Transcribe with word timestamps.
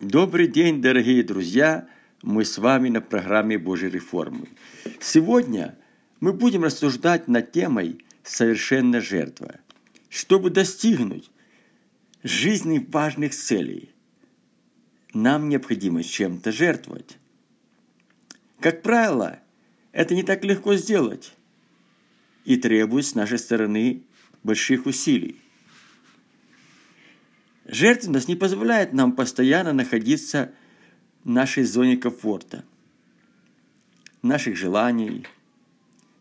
Добрый 0.00 0.48
день, 0.48 0.80
дорогие 0.80 1.22
друзья! 1.22 1.86
Мы 2.22 2.46
с 2.46 2.56
вами 2.56 2.88
на 2.88 3.02
программе 3.02 3.58
Божьей 3.58 3.90
реформы. 3.90 4.48
Сегодня 4.98 5.76
мы 6.20 6.32
будем 6.32 6.64
рассуждать 6.64 7.28
над 7.28 7.52
темой 7.52 8.02
«Совершенная 8.22 9.02
жертва». 9.02 9.56
Чтобы 10.08 10.48
достигнуть 10.48 11.30
жизненных 12.22 12.88
важных 12.88 13.34
целей, 13.34 13.90
нам 15.12 15.50
необходимо 15.50 16.02
чем-то 16.02 16.50
жертвовать. 16.50 17.18
Как 18.58 18.80
правило, 18.80 19.38
это 19.92 20.14
не 20.14 20.22
так 20.22 20.42
легко 20.44 20.76
сделать 20.76 21.34
и 22.46 22.56
требует 22.56 23.04
с 23.04 23.14
нашей 23.14 23.38
стороны 23.38 24.04
больших 24.44 24.86
усилий. 24.86 25.36
Жертвенность 27.66 28.28
не 28.28 28.36
позволяет 28.36 28.92
нам 28.92 29.12
постоянно 29.12 29.72
находиться 29.72 30.52
в 31.24 31.30
нашей 31.30 31.64
зоне 31.64 31.96
комфорта, 31.96 32.64
наших 34.22 34.56
желаний, 34.56 35.26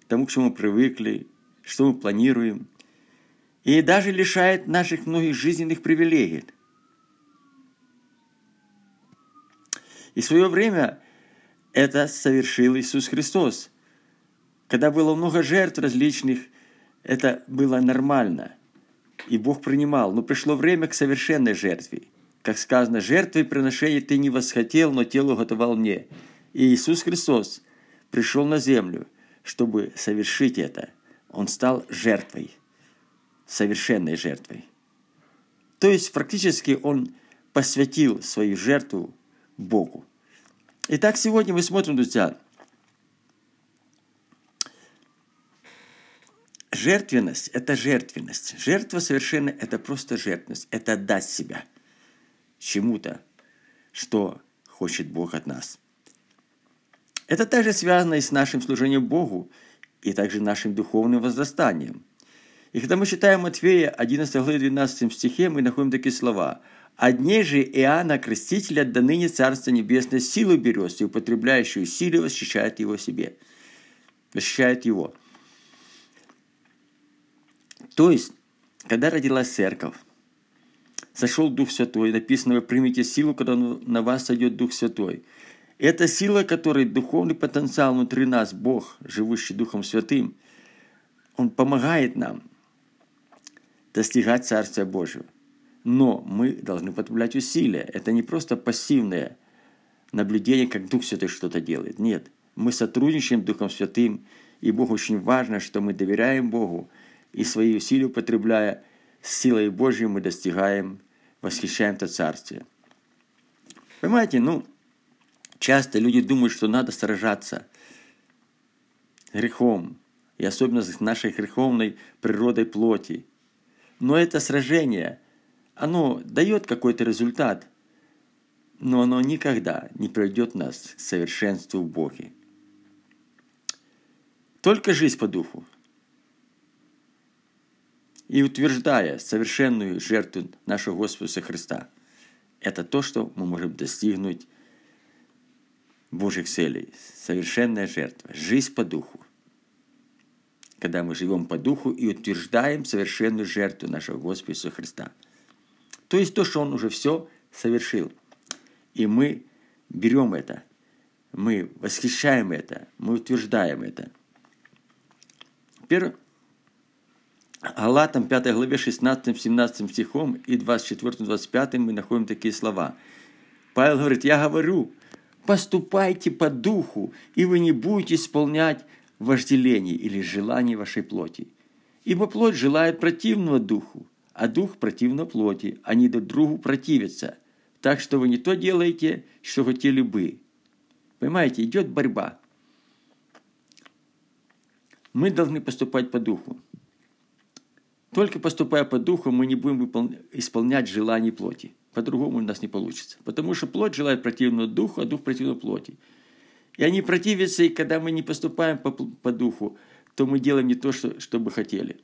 тому, 0.07 0.25
к 0.25 0.31
чему 0.31 0.45
мы 0.45 0.53
привыкли, 0.53 1.27
что 1.63 1.91
мы 1.91 1.99
планируем, 1.99 2.67
и 3.63 3.81
даже 3.81 4.11
лишает 4.11 4.67
наших 4.67 5.05
многих 5.05 5.35
жизненных 5.35 5.81
привилегий. 5.81 6.45
И 10.15 10.21
в 10.21 10.25
свое 10.25 10.49
время 10.49 10.99
это 11.71 12.07
совершил 12.07 12.75
Иисус 12.75 13.07
Христос. 13.07 13.69
Когда 14.67 14.91
было 14.91 15.15
много 15.15 15.43
жертв 15.43 15.79
различных, 15.79 16.39
это 17.03 17.43
было 17.47 17.79
нормально– 17.79 18.55
и 19.29 19.37
Бог 19.37 19.61
принимал. 19.61 20.11
Но 20.11 20.21
пришло 20.21 20.55
время 20.55 20.87
к 20.87 20.93
совершенной 20.93 21.53
жертве. 21.53 22.03
Как 22.41 22.57
сказано, 22.57 23.01
жертвой 23.01 23.45
приношения 23.45 24.01
ты 24.01 24.17
не 24.17 24.29
восхотел, 24.29 24.91
но 24.91 25.03
тело 25.03 25.35
готовал 25.35 25.75
мне. 25.75 26.07
И 26.53 26.73
Иисус 26.73 27.03
Христос 27.03 27.61
пришел 28.11 28.45
на 28.45 28.57
землю, 28.57 29.07
чтобы 29.43 29.91
совершить 29.95 30.57
это. 30.57 30.89
Он 31.31 31.47
стал 31.47 31.85
жертвой, 31.89 32.51
совершенной 33.45 34.15
жертвой. 34.15 34.65
То 35.79 35.89
есть 35.89 36.11
практически 36.11 36.79
он 36.81 37.13
посвятил 37.53 38.21
свою 38.21 38.57
жертву 38.57 39.13
Богу. 39.57 40.05
Итак, 40.87 41.17
сегодня 41.17 41.53
мы 41.53 41.61
смотрим, 41.61 41.95
друзья, 41.95 42.35
Жертвенность– 46.71 47.47
это 47.53 47.75
жертвенность. 47.75 48.59
Жертва 48.59 48.99
совершенно– 48.99 49.49
это 49.59 49.79
просто 49.79 50.17
жертвенность. 50.17 50.67
Это 50.69 50.93
отдать 50.93 51.25
себя 51.25 51.63
чему-то, 52.59 53.21
что 53.91 54.39
хочет 54.67 55.07
Бог 55.07 55.33
от 55.33 55.47
нас. 55.47 55.79
Это 57.27 57.45
также 57.45 57.73
связано 57.73 58.15
и 58.15 58.21
с 58.21 58.31
нашим 58.31 58.61
служением 58.61 59.07
Богу, 59.07 59.51
и 60.03 60.13
также 60.13 60.41
нашим 60.41 60.75
духовным 60.75 61.21
возрастанием. 61.21 62.03
И 62.71 62.79
когда 62.79 62.97
мы 62.97 63.07
читаем 63.07 63.41
Матфея 63.41 63.89
11 63.89 64.35
главе 64.35 64.59
12 64.59 65.11
стихе, 65.11 65.49
мы 65.49 65.63
находим 65.63 65.89
такие 65.89 66.13
слова. 66.13 66.61
«Одни 66.95 67.41
же 67.41 67.63
Иоанна 67.63 68.19
Крестителя 68.19 68.83
до 68.83 69.01
ныне 69.01 69.27
Царство 69.27 69.71
Небесное 69.71 70.19
силу 70.19 70.55
берет, 70.55 71.01
и 71.01 71.05
употребляющую 71.05 71.87
силу 71.87 72.23
восхищает 72.23 72.79
его 72.79 72.95
себе». 72.97 73.37
Восхищает 74.33 74.85
его– 74.85 75.15
то 77.99 78.11
есть, 78.11 78.31
когда 78.87 79.09
родилась 79.09 79.49
церковь, 79.49 79.93
сошел 81.11 81.49
Дух 81.49 81.69
Святой, 81.69 82.13
написано, 82.13 82.55
вы 82.55 82.61
примите 82.61 83.03
силу, 83.03 83.35
когда 83.35 83.57
на 83.57 84.01
вас 84.01 84.27
сойдет 84.27 84.55
Дух 84.55 84.71
Святой. 84.71 85.25
Это 85.79 86.07
сила, 86.07 86.43
которой 86.43 86.85
духовный 86.85 87.35
потенциал 87.35 87.93
внутри 87.93 88.25
нас, 88.25 88.53
Бог, 88.53 88.95
живущий 89.01 89.53
Духом 89.53 89.83
Святым, 89.83 90.33
Он 91.35 91.49
помогает 91.49 92.15
нам 92.15 92.41
достигать 93.93 94.47
Царствия 94.47 94.85
Божьего. 94.85 95.25
Но 95.83 96.23
мы 96.25 96.53
должны 96.53 96.93
потреблять 96.93 97.35
усилия. 97.35 97.81
Это 97.81 98.13
не 98.13 98.23
просто 98.23 98.55
пассивное 98.55 99.35
наблюдение, 100.13 100.67
как 100.67 100.87
Дух 100.87 101.03
Святой 101.03 101.27
что-то 101.27 101.59
делает. 101.59 101.99
Нет, 101.99 102.31
мы 102.55 102.71
сотрудничаем 102.71 103.41
с 103.41 103.45
Духом 103.45 103.69
Святым, 103.69 104.25
и 104.61 104.71
Богу 104.71 104.93
очень 104.93 105.19
важно, 105.19 105.59
что 105.59 105.81
мы 105.81 105.91
доверяем 105.91 106.49
Богу, 106.49 106.89
и 107.33 107.43
свои 107.43 107.75
усилия 107.75 108.05
употребляя, 108.05 108.83
силой 109.21 109.69
Божьей 109.69 110.07
мы 110.07 110.21
достигаем, 110.21 110.99
восхищаем 111.41 111.95
это 111.95 112.07
царствие. 112.07 112.65
Понимаете, 114.01 114.39
ну, 114.39 114.65
часто 115.59 115.99
люди 115.99 116.21
думают, 116.21 116.53
что 116.53 116.67
надо 116.67 116.91
сражаться 116.91 117.67
грехом, 119.33 119.97
и 120.37 120.45
особенно 120.45 120.81
с 120.81 120.99
нашей 120.99 121.31
греховной 121.31 121.97
природой 122.21 122.65
плоти. 122.65 123.25
Но 123.99 124.17
это 124.17 124.39
сражение, 124.39 125.19
оно 125.75 126.21
дает 126.23 126.65
какой-то 126.65 127.03
результат, 127.03 127.67
но 128.79 129.01
оно 129.01 129.19
никогда 129.19 129.89
не 129.93 130.07
приведет 130.07 130.55
нас 130.55 130.93
к 130.95 130.99
совершенству 130.99 131.81
в 131.81 131.89
Боге. 131.89 132.31
Только 134.61 134.93
жизнь 134.93 135.17
по 135.17 135.27
духу– 135.27 135.65
и 138.29 138.43
утверждая 138.43 139.17
совершенную 139.17 139.99
жертву 139.99 140.49
нашего 140.65 140.95
Господа 140.95 141.41
Христа. 141.41 141.89
Это 142.61 142.83
то, 142.83 143.01
что 143.01 143.33
мы 143.35 143.45
можем 143.45 143.75
достигнуть 143.75 144.47
Божьих 146.11 146.47
целей. 146.47 146.93
Совершенная 147.15 147.87
жертва. 147.87 148.31
Жизнь 148.33 148.73
по 148.73 148.85
духу. 148.85 149.19
Когда 150.79 151.03
мы 151.03 151.15
живем 151.15 151.47
по 151.47 151.57
духу 151.57 151.91
и 151.91 152.07
утверждаем 152.07 152.85
совершенную 152.85 153.45
жертву 153.45 153.89
нашего 153.89 154.17
Господа 154.17 154.51
Иисуса 154.51 154.71
Христа. 154.71 155.11
То 156.07 156.17
есть 156.17 156.33
то, 156.33 156.45
что 156.45 156.61
Он 156.61 156.71
уже 156.73 156.89
все 156.89 157.27
совершил. 157.51 158.13
И 158.93 159.07
мы 159.07 159.43
берем 159.89 160.35
это, 160.35 160.63
мы 161.31 161.71
восхищаем 161.75 162.51
это, 162.51 162.87
мы 162.97 163.15
утверждаем 163.15 163.81
это. 163.81 164.11
Первое, 165.87 166.15
Галатам 167.61 168.27
5 168.27 168.53
главе 168.53 168.77
16-17 168.77 169.91
стихом 169.91 170.35
и 170.45 170.55
24-25 170.55 171.77
мы 171.77 171.91
находим 171.91 172.25
такие 172.25 172.53
слова. 172.53 172.95
Павел 173.73 173.97
говорит, 173.97 174.23
я 174.23 174.47
говорю, 174.47 174.93
поступайте 175.45 176.31
по 176.31 176.49
духу, 176.49 177.13
и 177.35 177.43
вы 177.43 177.59
не 177.59 177.73
будете 177.73 178.15
исполнять 178.15 178.85
вожделений 179.19 179.95
или 179.95 180.21
желаний 180.21 180.77
вашей 180.77 181.03
плоти. 181.03 181.49
Ибо 182.05 182.27
плоть 182.27 182.55
желает 182.55 183.01
противного 183.01 183.59
духу, 183.59 184.05
а 184.33 184.47
дух 184.47 184.77
противно 184.77 185.25
плоти. 185.25 185.79
Они 185.83 186.07
друг 186.07 186.27
другу 186.27 186.57
противятся. 186.57 187.37
Так 187.81 187.99
что 187.99 188.19
вы 188.19 188.29
не 188.29 188.37
то 188.37 188.55
делаете, 188.55 189.25
что 189.41 189.65
хотели 189.65 190.01
бы. 190.01 190.39
Понимаете, 191.19 191.63
идет 191.63 191.89
борьба. 191.89 192.39
Мы 195.11 195.29
должны 195.29 195.59
поступать 195.59 196.09
по 196.09 196.19
духу. 196.19 196.57
Только 198.11 198.39
поступая 198.39 198.83
по 198.85 198.97
духу, 198.97 199.31
мы 199.31 199.45
не 199.45 199.55
будем 199.55 199.85
исполнять 200.31 200.87
желания 200.87 201.31
плоти. 201.31 201.75
По-другому 201.93 202.39
у 202.39 202.41
нас 202.41 202.61
не 202.61 202.67
получится. 202.67 203.17
Потому 203.23 203.53
что 203.53 203.67
плоть 203.67 203.93
желает 203.93 204.23
противного 204.23 204.67
духу, 204.67 205.01
а 205.01 205.05
дух 205.05 205.23
противного 205.23 205.59
плоти. 205.59 205.97
И 206.77 206.83
они 206.83 207.01
противятся, 207.01 207.63
и 207.63 207.69
когда 207.69 207.99
мы 207.99 208.11
не 208.11 208.23
поступаем 208.23 208.77
по, 208.77 208.91
по 208.91 209.31
духу, 209.31 209.77
то 210.15 210.25
мы 210.25 210.39
делаем 210.39 210.67
не 210.67 210.75
то, 210.75 210.91
что, 210.91 211.19
что 211.19 211.39
бы 211.39 211.51
хотели. 211.51 211.99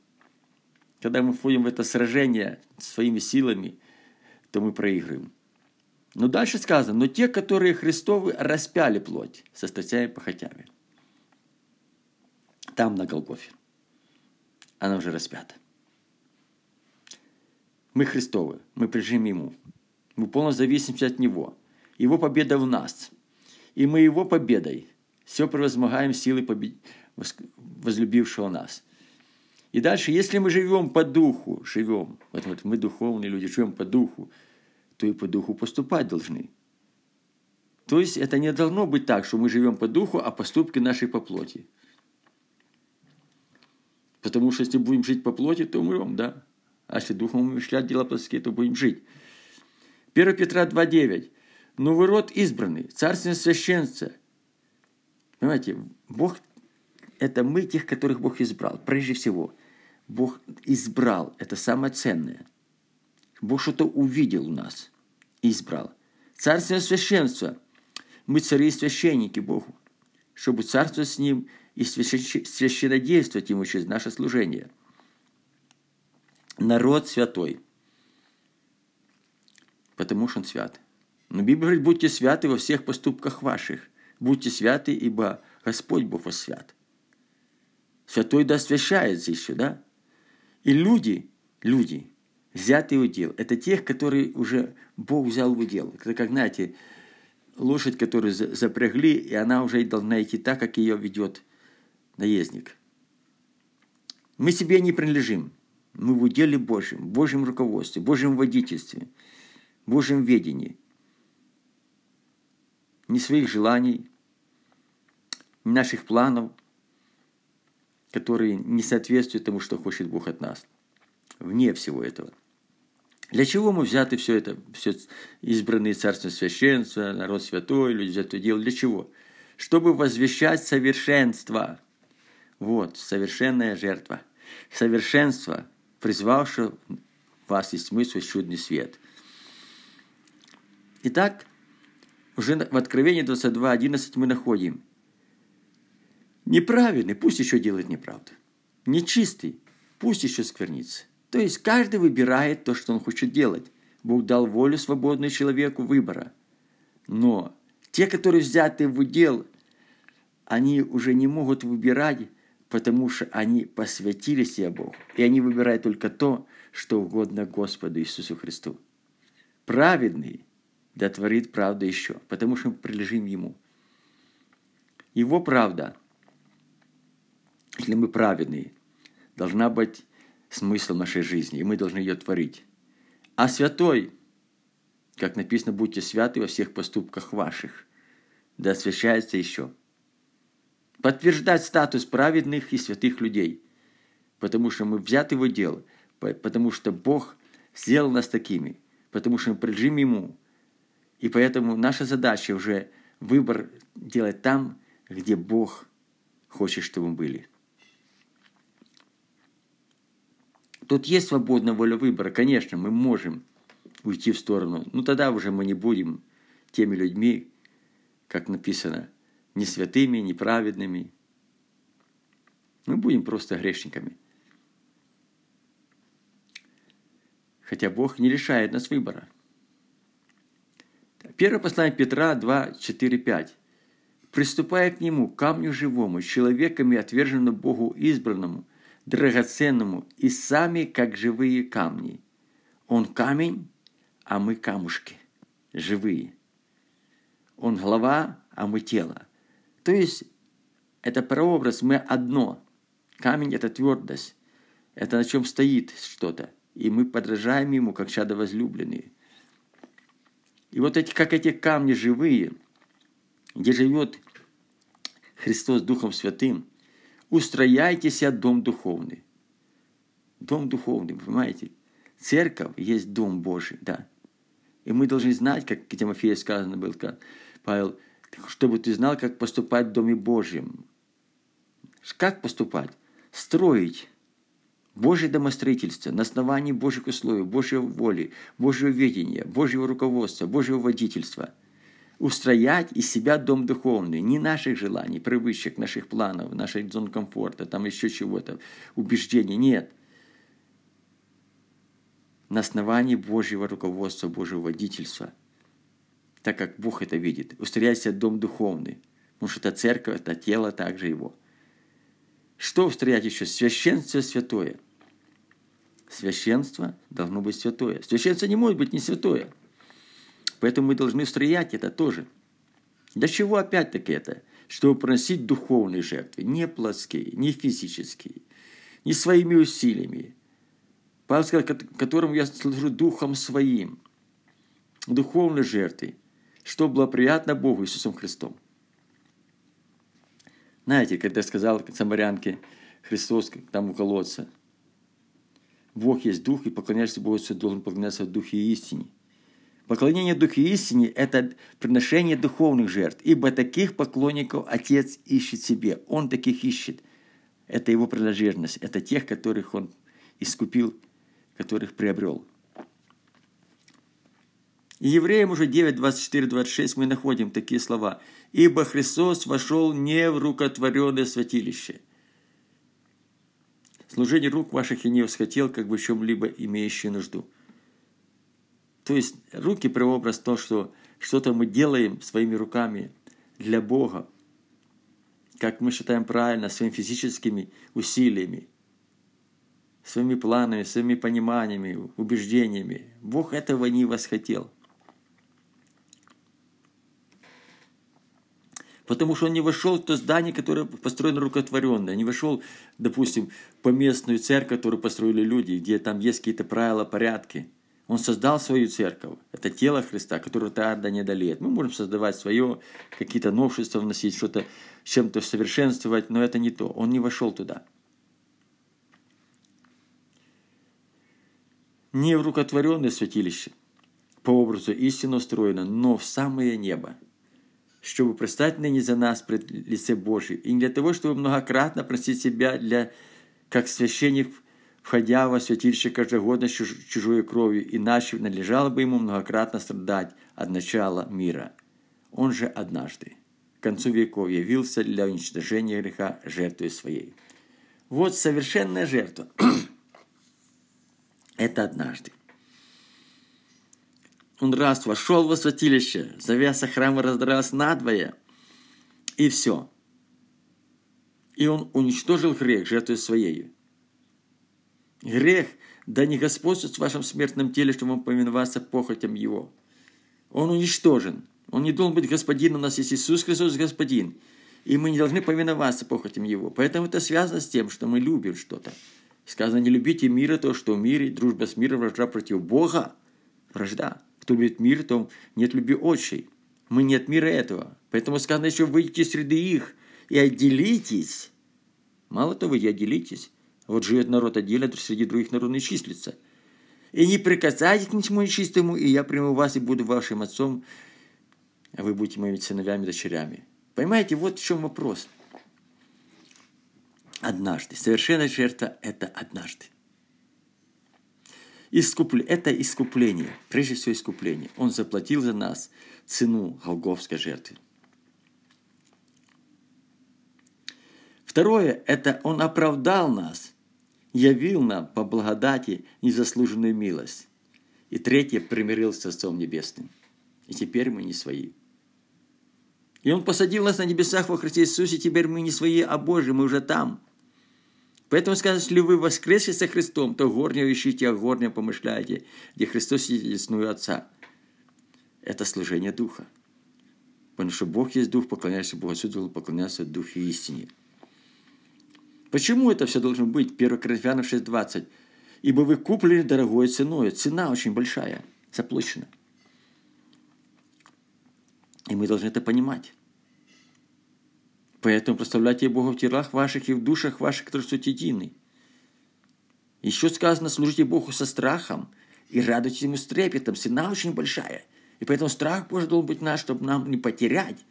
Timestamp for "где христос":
542.74-543.22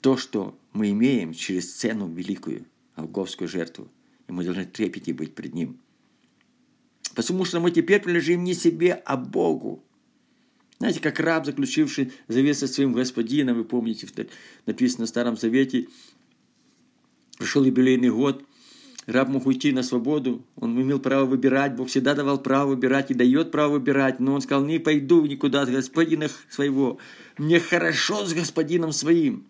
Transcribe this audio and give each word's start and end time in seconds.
то, 0.00 0.16
что 0.16 0.58
мы 0.72 0.90
имеем 0.90 1.32
через 1.32 1.74
цену 1.74 2.08
великую, 2.08 2.66
Голговскую 2.96 3.48
жертву. 3.48 3.88
И 4.28 4.32
мы 4.32 4.44
должны 4.44 4.64
трепете 4.64 5.12
быть 5.12 5.34
пред 5.34 5.54
Ним. 5.54 5.80
Потому 7.14 7.44
что 7.44 7.60
мы 7.60 7.70
теперь 7.70 8.00
принадлежим 8.00 8.44
не 8.44 8.54
себе, 8.54 8.92
а 8.92 9.16
Богу. 9.16 9.82
Знаете, 10.78 11.00
как 11.00 11.20
раб, 11.20 11.46
заключивший 11.46 12.12
завет 12.28 12.58
со 12.58 12.66
своим 12.66 12.92
господином, 12.92 13.56
вы 13.56 13.64
помните, 13.64 14.06
написано 14.66 15.06
в 15.06 15.08
Старом 15.08 15.36
Завете, 15.36 15.88
пришел 17.38 17.64
юбилейный 17.64 18.10
год, 18.10 18.44
раб 19.06 19.28
мог 19.28 19.46
уйти 19.46 19.72
на 19.72 19.82
свободу, 19.82 20.44
он 20.56 20.80
имел 20.80 21.00
право 21.00 21.24
выбирать, 21.24 21.74
Бог 21.76 21.88
всегда 21.88 22.14
давал 22.14 22.42
право 22.42 22.70
выбирать 22.70 23.10
и 23.10 23.14
дает 23.14 23.50
право 23.50 23.74
выбирать, 23.74 24.20
но 24.20 24.34
он 24.34 24.42
сказал, 24.42 24.64
не 24.64 24.78
пойду 24.78 25.24
никуда 25.24 25.62
от 25.62 25.70
господина 25.70 26.28
своего, 26.50 26.98
мне 27.38 27.58
хорошо 27.58 28.26
с 28.26 28.34
господином 28.34 28.92
своим. 28.92 29.46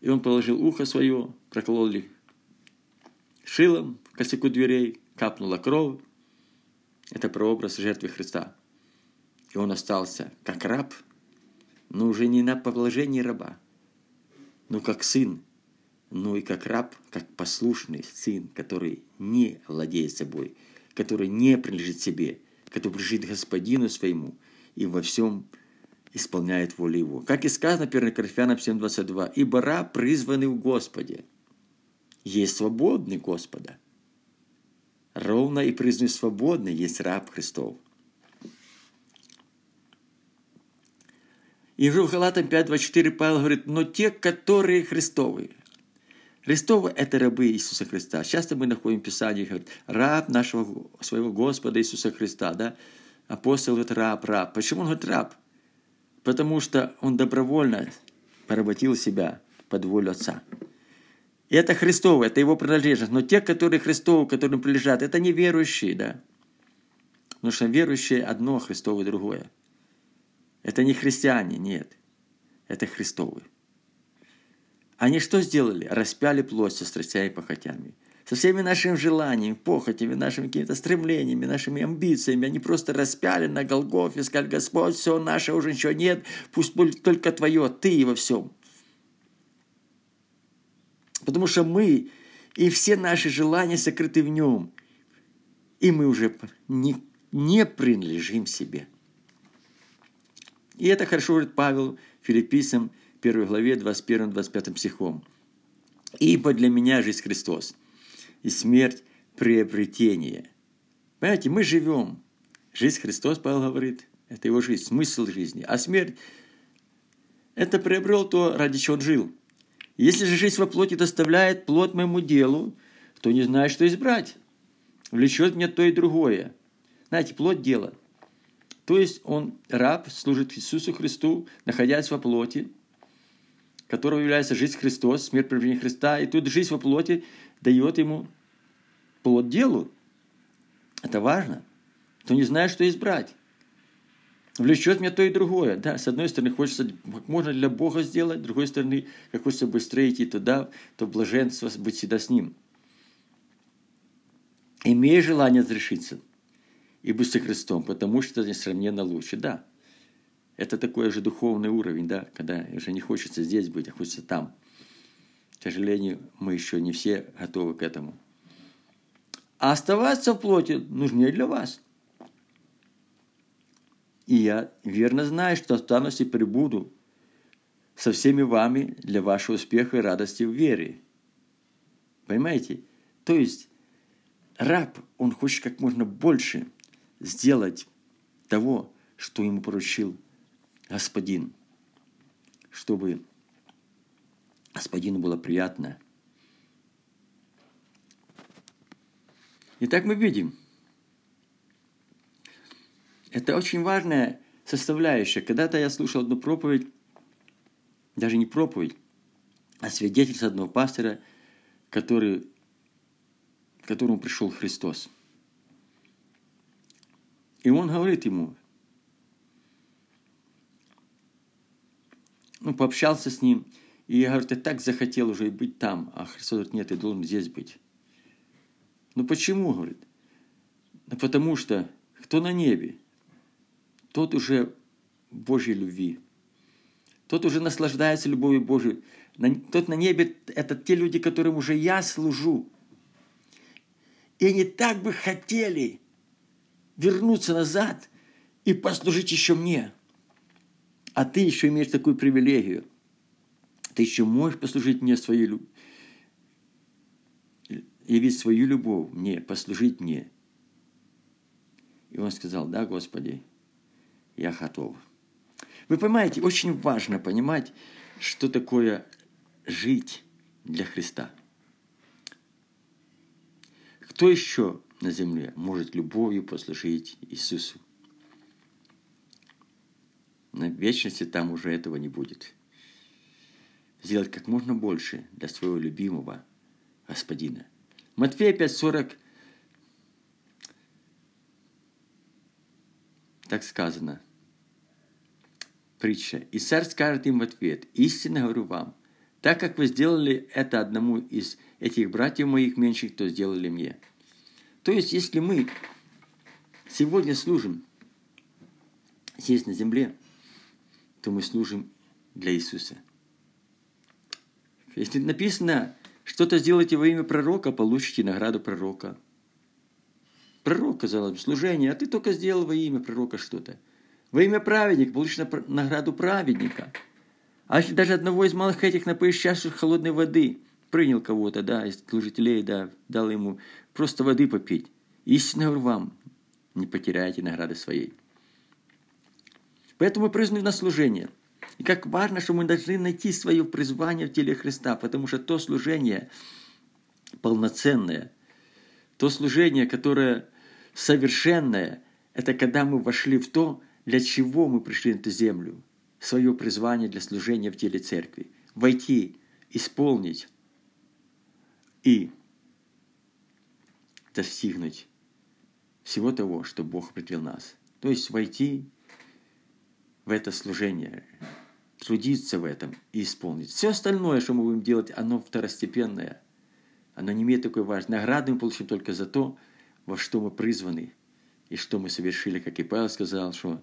И 0.00 0.08
он 0.08 0.20
положил 0.20 0.60
ухо 0.64 0.86
свое, 0.86 1.32
прокололи 1.50 2.10
шилом 3.52 3.98
косяку 4.14 4.48
дверей, 4.48 5.00
капнула 5.16 5.58
кровь. 5.58 6.00
Это 7.10 7.28
прообраз 7.28 7.76
жертвы 7.76 8.08
Христа. 8.08 8.56
И 9.52 9.58
он 9.58 9.70
остался 9.70 10.32
как 10.44 10.64
раб, 10.64 10.94
но 11.90 12.08
уже 12.08 12.26
не 12.26 12.42
на 12.42 12.56
положении 12.56 13.20
раба, 13.20 13.58
но 14.68 14.80
как 14.80 15.04
сын, 15.04 15.42
но 16.10 16.36
и 16.36 16.42
как 16.42 16.66
раб, 16.66 16.94
как 17.10 17.28
послушный 17.34 18.04
сын, 18.04 18.48
который 18.48 19.02
не 19.18 19.60
владеет 19.68 20.16
собой, 20.16 20.56
который 20.94 21.28
не 21.28 21.58
принадлежит 21.58 22.00
себе, 22.00 22.38
который 22.70 22.94
принадлежит 22.94 23.28
господину 23.28 23.88
своему 23.88 24.34
и 24.74 24.86
во 24.86 25.02
всем 25.02 25.46
исполняет 26.14 26.78
волю 26.78 26.98
Его. 26.98 27.20
Как 27.20 27.44
и 27.44 27.48
сказано 27.48 27.84
1 27.84 28.12
Коринфянам 28.12 28.56
7.22, 28.56 29.32
«Ибо 29.34 29.60
раб 29.60 29.92
призванный 29.92 30.46
в 30.46 30.56
Господе, 30.56 31.24
есть 32.24 32.56
свободный 32.56 33.18
Господа. 33.18 33.78
Ровно 35.14 35.60
и 35.60 35.72
признанный 35.72 36.10
свободный 36.10 36.74
есть 36.74 37.00
раб 37.00 37.30
Христов». 37.30 37.76
И 41.82 41.90
в 41.90 42.08
Галатам 42.08 42.46
5.24 42.46 43.10
Павел 43.10 43.38
говорит, 43.38 43.66
но 43.66 43.82
те, 43.82 44.12
которые 44.12 44.84
Христовы. 44.84 45.50
Христовы– 46.44 46.92
это 46.96 47.18
рабы 47.18 47.48
Иисуса 47.48 47.84
Христа. 47.84 48.22
Часто 48.22 48.54
мы 48.54 48.68
находим 48.68 49.00
в 49.00 49.02
Писании, 49.02 49.44
говорит, 49.44 49.66
раб 49.88 50.28
нашего, 50.28 50.86
своего 51.00 51.32
Господа 51.32 51.80
Иисуса 51.80 52.12
Христа, 52.12 52.54
да? 52.54 52.76
Апостол 53.26 53.74
говорит, 53.74 53.90
раб, 53.90 54.24
раб. 54.26 54.54
Почему 54.54 54.82
он 54.82 54.86
говорит 54.86 55.04
раб? 55.06 55.34
Потому 56.22 56.60
что 56.60 56.94
он 57.00 57.16
добровольно 57.16 57.90
поработил 58.46 58.94
себя 58.94 59.40
под 59.68 59.84
волю 59.84 60.12
Отца. 60.12 60.40
И 61.48 61.56
это 61.56 61.74
Христово, 61.74 62.22
это 62.22 62.38
его 62.38 62.54
принадлежность. 62.54 63.10
Но 63.10 63.22
те, 63.22 63.40
которые 63.40 63.80
Христовы, 63.80 64.28
которым 64.28 64.60
принадлежат, 64.60 65.02
это 65.02 65.18
не 65.18 65.32
верующие, 65.32 65.96
да? 65.96 66.20
Потому 67.30 67.50
что 67.50 67.66
верующие 67.66 68.22
одно, 68.22 68.58
а 68.58 68.60
Христовое 68.60 69.04
другое. 69.04 69.50
Это 70.62 70.84
не 70.84 70.94
христиане, 70.94 71.58
нет. 71.58 71.96
Это 72.68 72.86
Христовые. 72.86 73.44
Они 74.96 75.18
что 75.18 75.40
сделали? 75.40 75.86
Распяли 75.90 76.42
плоть 76.42 76.74
со 76.74 76.84
страстями 76.84 77.26
и 77.26 77.30
похотями. 77.30 77.94
Со 78.24 78.36
всеми 78.36 78.60
нашими 78.60 78.94
желаниями, 78.94 79.54
похотями, 79.54 80.14
нашими 80.14 80.46
какими-то 80.46 80.76
стремлениями, 80.76 81.44
нашими 81.44 81.82
амбициями. 81.82 82.46
Они 82.46 82.60
просто 82.60 82.92
распяли 82.92 83.48
на 83.48 83.64
Голгофе, 83.64 84.22
сказали, 84.22 84.48
Господь, 84.48 84.94
все 84.94 85.18
наше 85.18 85.54
уже 85.54 85.72
ничего 85.72 85.92
нет, 85.92 86.24
пусть 86.52 86.76
будет 86.76 87.02
только 87.02 87.32
Твое, 87.32 87.68
Ты 87.68 87.92
и 87.92 88.04
во 88.04 88.14
всем. 88.14 88.52
Потому 91.24 91.48
что 91.48 91.64
мы 91.64 92.10
и 92.54 92.70
все 92.70 92.96
наши 92.96 93.28
желания 93.28 93.76
сокрыты 93.76 94.22
в 94.22 94.28
Нем. 94.28 94.72
И 95.80 95.90
мы 95.90 96.06
уже 96.06 96.36
не, 96.68 97.02
не 97.32 97.66
принадлежим 97.66 98.46
себе. 98.46 98.86
И 100.76 100.86
это 100.86 101.06
хорошо 101.06 101.34
говорит 101.34 101.54
Павел 101.54 101.98
Филиппийцам, 102.22 102.90
1 103.20 103.46
главе, 103.46 103.74
21-25 103.74 104.78
стихом. 104.78 105.24
«Ибо 106.18 106.52
для 106.52 106.68
меня 106.68 107.02
жизнь 107.02 107.22
Христос, 107.22 107.74
и 108.42 108.50
смерть– 108.50 109.02
приобретение». 109.36 110.50
Понимаете, 111.20 111.50
мы 111.50 111.62
живем. 111.62 112.22
Жизнь 112.72 113.00
Христос, 113.00 113.38
Павел 113.38 113.60
говорит, 113.60 114.08
это 114.28 114.48
его 114.48 114.60
жизнь, 114.60 114.84
смысл 114.84 115.26
жизни. 115.26 115.64
А 115.66 115.78
смерть– 115.78 116.16
это 117.54 117.78
приобрел 117.78 118.28
то, 118.28 118.56
ради 118.56 118.78
чего 118.78 118.94
он 118.94 119.02
жил. 119.02 119.32
Если 119.96 120.24
же 120.24 120.36
жизнь 120.36 120.58
во 120.58 120.66
плоти 120.66 120.94
доставляет 120.94 121.66
плод 121.66 121.94
моему 121.94 122.20
делу, 122.20 122.74
то 123.20 123.30
не 123.30 123.42
знаю, 123.42 123.70
что 123.70 123.86
избрать. 123.86 124.36
Влечет 125.10 125.54
мне 125.54 125.68
то 125.68 125.82
и 125.82 125.92
другое. 125.92 126.54
Знаете, 127.08 127.34
плод 127.34 127.62
дела– 127.62 127.94
то 128.84 128.98
есть 128.98 129.20
он, 129.24 129.54
раб, 129.68 130.08
служит 130.10 130.56
Иисусу 130.56 130.92
Христу, 130.92 131.46
находясь 131.64 132.10
во 132.10 132.18
плоти, 132.18 132.70
которого 133.86 134.20
является 134.20 134.54
жизнь 134.54 134.76
Христос, 134.76 135.28
смерть 135.28 135.48
приближения 135.48 135.80
Христа. 135.80 136.18
И 136.18 136.26
тут 136.26 136.46
жизнь 136.46 136.70
во 136.70 136.78
плоти 136.78 137.24
дает 137.60 137.98
ему 137.98 138.26
плод 139.22 139.48
делу. 139.48 139.90
Это 141.02 141.20
важно. 141.20 141.62
То 142.24 142.34
не 142.34 142.42
знает, 142.42 142.70
что 142.70 142.88
избрать. 142.88 143.34
Влечет 144.58 145.00
меня 145.00 145.10
то 145.10 145.22
и 145.22 145.30
другое. 145.30 145.76
Да, 145.76 145.96
с 145.96 146.08
одной 146.08 146.28
стороны, 146.28 146.54
хочется 146.54 146.84
как 146.84 147.28
можно 147.28 147.52
для 147.52 147.70
Бога 147.70 148.02
сделать, 148.02 148.40
с 148.40 148.42
другой 148.42 148.66
стороны, 148.66 149.06
хочется 149.42 149.66
быстрее 149.66 150.10
идти 150.10 150.26
туда, 150.26 150.68
то 150.96 151.06
блаженство 151.06 151.70
быть 151.78 151.96
всегда 151.96 152.18
с 152.18 152.28
Ним. 152.28 152.54
Имея 154.84 155.22
желание 155.22 155.62
разрешиться– 155.62 156.18
и 157.02 157.24
со 157.24 157.40
Христом, 157.40 157.82
потому 157.82 158.22
что 158.22 158.44
несравненно 158.44 159.02
лучше. 159.02 159.36
Да, 159.36 159.64
это 160.56 160.78
такой 160.78 161.10
же 161.10 161.20
духовный 161.20 161.68
уровень, 161.68 162.06
да, 162.06 162.28
когда 162.34 162.64
уже 162.72 162.92
не 162.92 163.00
хочется 163.00 163.42
здесь 163.42 163.68
быть, 163.68 163.88
а 163.88 163.92
хочется 163.92 164.22
там. 164.22 164.54
К 165.58 165.62
сожалению, 165.64 166.18
мы 166.38 166.54
еще 166.54 166.80
не 166.80 166.92
все 166.92 167.26
готовы 167.38 167.74
к 167.74 167.82
этому. 167.82 168.16
А 169.58 169.72
оставаться 169.72 170.34
в 170.34 170.40
плоти 170.40 170.72
нужнее 170.72 171.30
для 171.32 171.46
вас. 171.46 171.80
И 174.26 174.36
я 174.36 174.72
верно 174.84 175.24
знаю, 175.24 175.56
что 175.56 175.74
останусь 175.74 176.20
и 176.20 176.24
прибуду 176.24 176.92
со 177.94 178.12
всеми 178.12 178.42
вами 178.42 178.96
для 178.98 179.22
вашего 179.22 179.56
успеха 179.56 179.98
и 179.98 180.00
радости 180.00 180.44
в 180.44 180.52
вере. 180.52 181.00
Понимаете? 182.26 182.80
То 183.24 183.34
есть 183.34 183.68
раб, 184.56 184.98
он 185.18 185.32
хочет 185.32 185.62
как 185.64 185.80
можно 185.80 186.04
больше– 186.04 186.66
сделать 187.22 187.86
того, 188.48 188.92
что 189.16 189.42
ему 189.42 189.62
поручил 189.62 190.16
Господин, 190.88 191.54
чтобы 192.70 193.22
Господину 194.74 195.20
было 195.20 195.36
приятно. 195.36 195.98
Итак, 199.80 200.04
мы 200.04 200.14
видим, 200.14 200.54
это 203.30 203.56
очень 203.56 203.82
важная 203.82 204.40
составляющая. 204.64 205.40
Когда-то 205.40 205.78
я 205.78 205.88
слушал 205.88 206.22
одну 206.22 206.36
проповедь, 206.36 206.86
даже 208.16 208.36
не 208.36 208.46
проповедь, 208.46 208.96
а 209.80 209.88
свидетельство 209.88 210.48
одного 210.48 210.68
пастора, 210.68 211.20
который, 211.90 212.46
к 213.82 213.86
которому 213.86 214.18
пришел 214.18 214.50
Христос– 214.50 215.08
и 217.62 217.70
он 217.70 217.88
говорит 217.88 218.24
ему, 218.24 218.54
ну, 222.60 222.74
пообщался 222.74 223.30
с 223.30 223.42
ним, 223.42 223.66
и 224.06 224.18
я 224.18 224.30
говорю, 224.30 224.46
ты 224.46 224.56
так 224.56 224.80
захотел 224.80 225.30
уже 225.30 225.50
быть 225.50 225.78
там, 225.78 226.12
а 226.14 226.26
Христос 226.26 226.58
говорит, 226.58 226.74
нет, 226.74 226.88
ты 226.88 226.96
должен 226.96 227.24
здесь 227.24 227.48
быть. 227.48 227.78
Ну 229.14 229.24
почему, 229.24 229.72
говорит? 229.72 229.98
Ну 231.06 231.16
потому 231.16 231.56
что 231.56 231.88
кто 232.14 232.40
на 232.40 232.52
небе, 232.52 232.96
тот 234.12 234.34
уже 234.34 234.74
Божьей 235.30 235.74
любви. 235.74 236.18
Тот 237.26 237.44
уже 237.44 237.60
наслаждается 237.60 238.28
любовью 238.28 238.60
Божией. 238.60 239.02
Тот 239.70 239.88
на 239.88 239.94
небе– 239.94 240.36
это 240.48 240.76
те 240.76 240.94
люди, 240.94 241.18
которым 241.18 241.56
уже 241.56 241.74
я 241.74 242.02
служу. 242.02 242.68
И 244.38 244.46
они 244.46 244.64
так 244.64 245.02
бы 245.02 245.12
хотели, 245.12 246.01
вернуться 246.96 247.54
назад 247.54 248.08
и 248.64 248.74
послужить 248.74 249.32
еще 249.32 249.54
мне. 249.54 249.92
А 251.14 251.24
ты 251.24 251.40
еще 251.40 251.68
имеешь 251.68 251.88
такую 251.88 252.16
привилегию. 252.16 252.84
Ты 253.94 254.02
еще 254.02 254.24
можешь 254.24 254.58
послужить 254.58 255.02
мне 255.02 255.16
свою 255.16 255.60
явить 258.06 258.38
свою 258.38 258.66
любовь 258.66 259.10
мне, 259.12 259.40
послужить 259.40 260.00
мне. 260.00 260.30
И 262.10 262.18
он 262.18 262.30
сказал, 262.30 262.66
да, 262.68 262.84
Господи, 262.84 263.42
я 264.36 264.52
готов. 264.52 264.96
Вы 265.88 265.96
понимаете, 265.96 266.42
очень 266.42 266.78
важно 266.78 267.18
понимать, 267.18 267.72
что 268.20 268.48
такое 268.48 269.06
жить 269.66 270.22
для 270.64 270.84
Христа. 270.84 271.30
Кто 274.00 274.28
еще 274.28 274.81
на 275.02 275.10
земле 275.10 275.52
может 275.56 275.96
любовью 275.96 276.44
послужить 276.44 277.18
Иисусу. 277.22 277.80
На 280.52 280.68
вечности 280.68 281.24
там 281.24 281.50
уже 281.50 281.72
этого 281.72 281.96
не 281.96 282.08
будет. 282.08 282.54
Сделать 284.02 284.30
как 284.30 284.46
можно 284.46 284.74
больше 284.74 285.26
для 285.32 285.48
своего 285.48 285.76
любимого 285.76 286.44
Господина. 287.08 287.66
Матфея 288.14 288.52
5.40 288.56 289.16
так 293.48 293.64
сказано. 293.64 294.20
Притча. 295.98 296.38
И 296.52 296.58
царь 296.58 296.84
скажет 296.84 297.26
им 297.26 297.40
в 297.40 297.42
ответ, 297.42 297.86
истинно 297.94 298.42
говорю 298.42 298.64
вам, 298.64 298.96
так 299.40 299.58
как 299.58 299.78
вы 299.78 299.86
сделали 299.86 300.48
это 300.54 300.80
одному 300.80 301.18
из 301.18 301.58
этих 301.80 302.10
братьев 302.10 302.46
моих 302.46 302.76
меньших, 302.76 303.16
то 303.16 303.28
сделали 303.28 303.68
мне. 303.68 303.98
То 304.82 304.90
есть, 304.92 305.12
если 305.12 305.38
мы 305.38 305.68
сегодня 306.88 307.34
служим 307.34 307.84
здесь 309.38 309.66
на 309.66 309.72
земле, 309.72 310.14
то 311.20 311.30
мы 311.30 311.42
служим 311.42 311.88
для 312.34 312.52
Иисуса. 312.52 312.96
Если 314.96 315.18
написано, 315.20 315.96
что-то 316.24 316.58
сделайте 316.58 316.96
во 316.96 317.06
имя 317.06 317.22
пророка, 317.22 317.72
получите 317.72 318.24
награду 318.24 318.60
пророка. 318.60 319.16
Пророк, 320.64 321.00
казалось 321.00 321.32
бы, 321.32 321.38
служение, 321.38 321.92
а 321.92 321.94
ты 321.94 322.06
только 322.06 322.32
сделал 322.32 322.66
во 322.66 322.74
имя 322.74 323.00
пророка 323.00 323.38
что-то. 323.38 323.78
Во 324.30 324.42
имя 324.42 324.60
праведника 324.60 325.12
получишь 325.12 325.38
награду 325.68 326.12
праведника. 326.12 326.92
А 327.66 327.78
если 327.78 327.94
даже 327.94 328.14
одного 328.14 328.44
из 328.44 328.54
малых 328.54 328.82
этих 328.84 329.06
напоишь 329.06 329.38
чашу 329.38 329.70
холодной 329.70 330.10
воды, 330.10 330.58
принял 330.92 331.22
кого-то, 331.22 331.62
да, 331.62 331.86
из 331.86 332.04
служителей, 332.08 332.62
да, 332.62 332.90
дал 333.08 333.30
ему 333.30 333.58
просто 333.94 334.22
воды 334.22 334.46
попить. 334.46 334.86
Истинно 335.24 335.72
вам, 335.72 336.12
не 336.74 336.86
потеряйте 336.86 337.42
награды 337.42 337.74
своей. 337.74 338.12
Поэтому 339.96 340.26
мы 340.26 340.32
призваны 340.32 340.62
на 340.62 340.70
служение. 340.70 341.30
И 341.78 341.82
как 341.82 342.06
важно, 342.06 342.40
что 342.40 342.52
мы 342.52 342.64
должны 342.64 342.98
найти 342.98 343.32
свое 343.32 343.64
призвание 343.64 344.26
в 344.26 344.34
теле 344.34 344.54
Христа, 344.54 344.94
потому 344.94 345.26
что 345.26 345.38
то 345.38 345.58
служение 345.58 346.28
полноценное, 347.40 348.30
то 349.16 349.30
служение, 349.30 349.86
которое 349.86 350.46
совершенное, 350.92 352.02
это 352.34 352.52
когда 352.52 352.84
мы 352.84 352.98
вошли 352.98 353.38
в 353.38 353.50
то, 353.50 353.80
для 354.04 354.20
чего 354.20 354.68
мы 354.68 354.82
пришли 354.82 355.14
на 355.14 355.18
эту 355.18 355.30
землю, 355.30 355.82
свое 356.20 356.52
призвание 356.52 357.08
для 357.08 357.22
служения 357.22 357.70
в 357.70 357.76
теле 357.76 357.98
церкви. 357.98 358.50
Войти, 358.74 359.36
исполнить 359.70 360.48
и 362.02 362.30
достигнуть 364.34 365.06
всего 366.02 366.32
того, 366.32 366.64
что 366.64 366.84
Бог 366.84 367.10
определил 367.10 367.42
нас. 367.42 367.76
То 368.00 368.08
есть 368.08 368.30
войти 368.30 368.84
в 370.24 370.30
это 370.30 370.50
служение, 370.50 371.24
трудиться 371.98 372.58
в 372.58 372.64
этом 372.64 372.96
и 373.12 373.22
исполнить. 373.22 373.70
Все 373.70 373.90
остальное, 373.90 374.40
что 374.40 374.54
мы 374.54 374.64
будем 374.64 374.82
делать, 374.82 375.12
оно 375.14 375.40
второстепенное. 375.40 376.40
Оно 377.14 377.30
не 377.32 377.42
имеет 377.42 377.62
такой 377.62 377.82
важности. 377.82 378.12
Награды 378.12 378.52
мы 378.52 378.58
получим 378.58 378.86
только 378.86 379.12
за 379.12 379.26
то, 379.26 379.56
во 380.06 380.16
что 380.16 380.40
мы 380.40 380.50
призваны 380.50 381.14
и 381.68 381.76
что 381.76 381.98
мы 381.98 382.10
совершили, 382.10 382.58
как 382.58 382.78
и 382.78 382.82
Павел 382.82 383.08
сказал, 383.08 383.52
что 383.52 383.82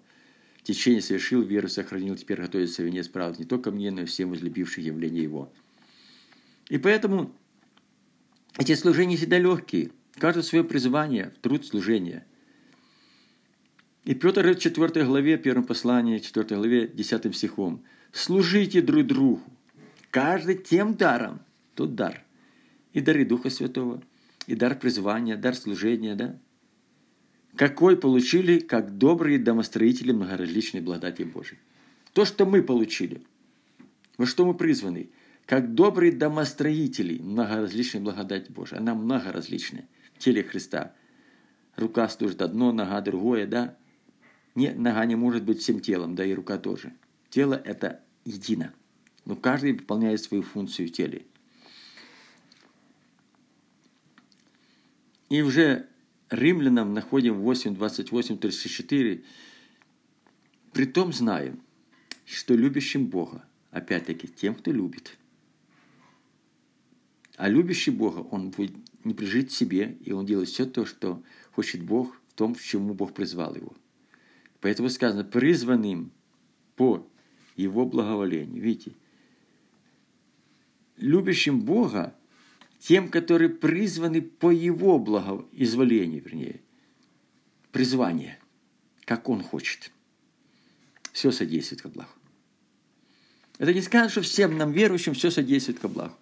течение 0.64 1.02
совершил, 1.02 1.42
веру 1.42 1.68
сохранил, 1.68 2.16
теперь 2.16 2.42
готовится 2.42 2.84
венец 2.84 3.08
правды 3.08 3.40
не 3.40 3.46
только 3.46 3.72
мне, 3.72 3.92
но 3.92 4.02
и 4.02 4.06
всем 4.06 4.30
возлюбивших 4.30 4.84
явление 4.84 5.24
Его. 5.24 5.52
И 6.70 6.78
поэтому 6.78 7.34
эти 8.60 8.76
служения 8.76 9.16
всегда 9.16 9.40
легкие. 9.40 9.92
Каждое 10.16 10.44
свое 10.44 10.64
призвание 10.66 11.32
труд 11.42 11.66
служения. 11.66 12.26
И 14.04 14.14
Петр 14.14 14.46
в 14.46 14.60
4 14.60 15.06
главе, 15.06 15.38
первом 15.38 15.64
послании, 15.64 16.20
4 16.20 16.58
главе, 16.58 16.88
10 16.88 17.36
стихом. 17.36 17.84
«Служите 18.12 18.82
друг 18.82 19.06
другу, 19.06 19.42
каждый 20.12 20.56
тем 20.56 20.96
даром, 20.96 21.40
тот 21.76 21.96
дар, 21.96 22.24
и 22.92 23.02
дары 23.02 23.24
Духа 23.24 23.50
Святого, 23.50 24.04
и 24.48 24.56
дар 24.56 24.78
призвания, 24.78 25.38
дар 25.38 25.56
служения, 25.56 26.16
да? 26.16 26.38
Какой 27.56 27.98
получили, 27.98 28.60
как 28.60 28.98
добрые 28.98 29.38
домостроители 29.38 30.12
многоразличной 30.12 30.82
благодати 30.82 31.22
Божией. 31.22 31.60
То, 32.14 32.26
что 32.26 32.46
мы 32.46 32.64
получили, 32.64 33.22
во 34.18 34.26
что 34.26 34.46
мы 34.46 34.54
призваны, 34.54 35.10
как 35.50 35.74
добрые 35.74 36.12
домостроители 36.12 37.18
многоразличной 37.18 38.02
благодати 38.02 38.52
Божией. 38.52 38.82
Она 38.82 38.94
многоразличная 38.94 39.90
в 40.14 40.20
теле 40.20 40.44
Христа. 40.44 40.94
Рука 41.76 42.08
служит 42.08 42.44
одно, 42.44 42.72
нога 42.72 43.02
другое, 43.02 43.48
да? 43.48 43.76
Не, 44.54 44.70
нога 44.74 45.04
не 45.06 45.16
может 45.16 45.44
быть 45.44 45.60
всем 45.60 45.80
телом, 45.80 46.14
да 46.14 46.24
и 46.24 46.36
рука 46.36 46.60
тоже. 46.60 46.94
Тело– 47.32 47.56
это 47.66 48.04
едино. 48.26 48.76
Но 49.26 49.36
каждый 49.36 49.72
выполняет 49.72 50.22
свою 50.22 50.44
функцию 50.44 50.88
в 50.88 50.92
теле. 50.92 51.26
И 55.30 55.42
уже 55.42 55.88
римлянам 56.30 56.94
находим 56.94 57.40
8, 57.40 57.74
28, 57.74 58.38
34. 58.38 59.24
Притом 60.74 61.12
знаем, 61.12 61.60
что 62.24 62.54
любящим 62.54 63.08
Бога, 63.08 63.46
опять-таки 63.72 64.28
тем, 64.28 64.54
кто 64.54 64.72
любит. 64.72 65.18
А 67.40 67.48
любящий 67.48 67.92
Бога, 67.92 68.18
он 68.18 68.50
будет 68.50 68.74
не 69.06 69.14
прижить 69.14 69.54
себе, 69.54 69.98
и 70.04 70.12
он 70.12 70.26
делает 70.26 70.50
все 70.50 70.66
то, 70.66 70.86
что 70.86 71.24
хочет 71.54 71.82
Бог 71.82 72.14
в 72.28 72.34
том, 72.34 72.54
к 72.54 72.60
чему 72.60 72.94
Бог 72.94 73.14
призвал 73.14 73.56
его. 73.56 73.72
Поэтому 74.60 74.90
сказано, 74.90 75.24
призванным 75.24 76.12
по 76.76 77.08
его 77.56 77.86
благоволению. 77.86 78.62
Видите, 78.62 78.92
любящим 80.98 81.62
Бога 81.62 82.14
тем, 82.78 83.08
которые 83.08 83.48
призваны 83.48 84.22
по 84.22 84.52
Его 84.52 85.00
благоизволению, 85.00 86.22
вернее, 86.22 86.60
призвание, 87.72 88.38
как 89.06 89.30
Он 89.30 89.42
хочет. 89.44 89.94
Все 91.14 91.32
содействует 91.32 91.84
ко 91.84 91.88
благу. 91.88 92.12
Это 93.60 93.74
не 93.74 93.82
скажет, 93.82 94.12
что 94.12 94.22
всем 94.24 94.58
нам 94.58 94.74
верующим 94.74 95.14
все 95.14 95.32
содействует 95.32 95.80
ко 95.80 95.88
благу. 95.88 96.16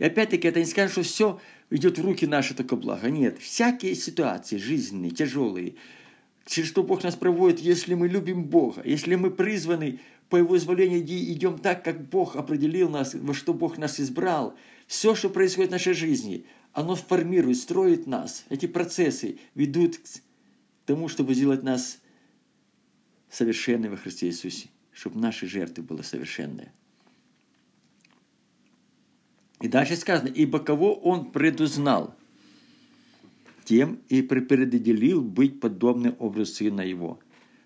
И 0.00 0.04
опять-таки 0.04 0.48
это 0.48 0.58
не 0.58 0.66
скажет, 0.66 0.90
что 0.90 1.02
все 1.02 1.40
идет 1.70 1.98
в 1.98 2.04
руки 2.04 2.26
наши 2.26 2.54
только 2.54 2.74
благо. 2.74 3.08
Нет, 3.08 3.38
всякие 3.38 3.94
ситуации 3.94 4.56
жизненные, 4.56 5.12
тяжелые, 5.12 5.74
через 6.44 6.68
что 6.68 6.82
Бог 6.82 7.04
нас 7.04 7.14
проводит, 7.14 7.60
если 7.60 7.94
мы 7.94 8.08
любим 8.08 8.42
Бога, 8.42 8.82
если 8.84 9.14
мы 9.14 9.30
призваны 9.30 10.00
по 10.28 10.36
Его 10.36 10.56
изволению 10.56 11.00
идем 11.04 11.58
так, 11.58 11.84
как 11.84 12.08
Бог 12.08 12.34
определил 12.34 12.88
нас, 12.88 13.14
во 13.14 13.34
что 13.34 13.54
Бог 13.54 13.78
нас 13.78 14.00
избрал– 14.00 14.56
все, 14.90 15.14
что 15.14 15.30
происходит 15.30 15.70
в 15.70 15.72
нашей 15.74 15.92
жизни, 15.92 16.44
оно 16.72 16.96
формирует, 16.96 17.58
строит 17.58 18.08
нас. 18.08 18.44
Эти 18.48 18.66
процессы 18.66 19.38
ведут 19.54 19.98
к 19.98 20.02
тому, 20.84 21.06
чтобы 21.06 21.32
сделать 21.34 21.62
нас 21.62 22.00
совершенными 23.30 23.92
во 23.92 23.96
Христе 23.96 24.26
Иисусе, 24.26 24.68
чтобы 24.90 25.20
наши 25.20 25.46
жертвы 25.46 25.84
были 25.84 26.02
совершенные. 26.02 26.72
И 29.60 29.68
дальше 29.68 29.96
сказано, 29.96 30.28
ибо 30.28 30.58
кого 30.58 30.94
он 30.94 31.30
предузнал, 31.30 32.14
тем 33.64 34.00
и 34.08 34.22
предопределил 34.22 35.20
быть 35.20 35.60
подобным 35.60 36.16
образу 36.18 36.52
сына 36.54 36.80
его, 36.80 37.20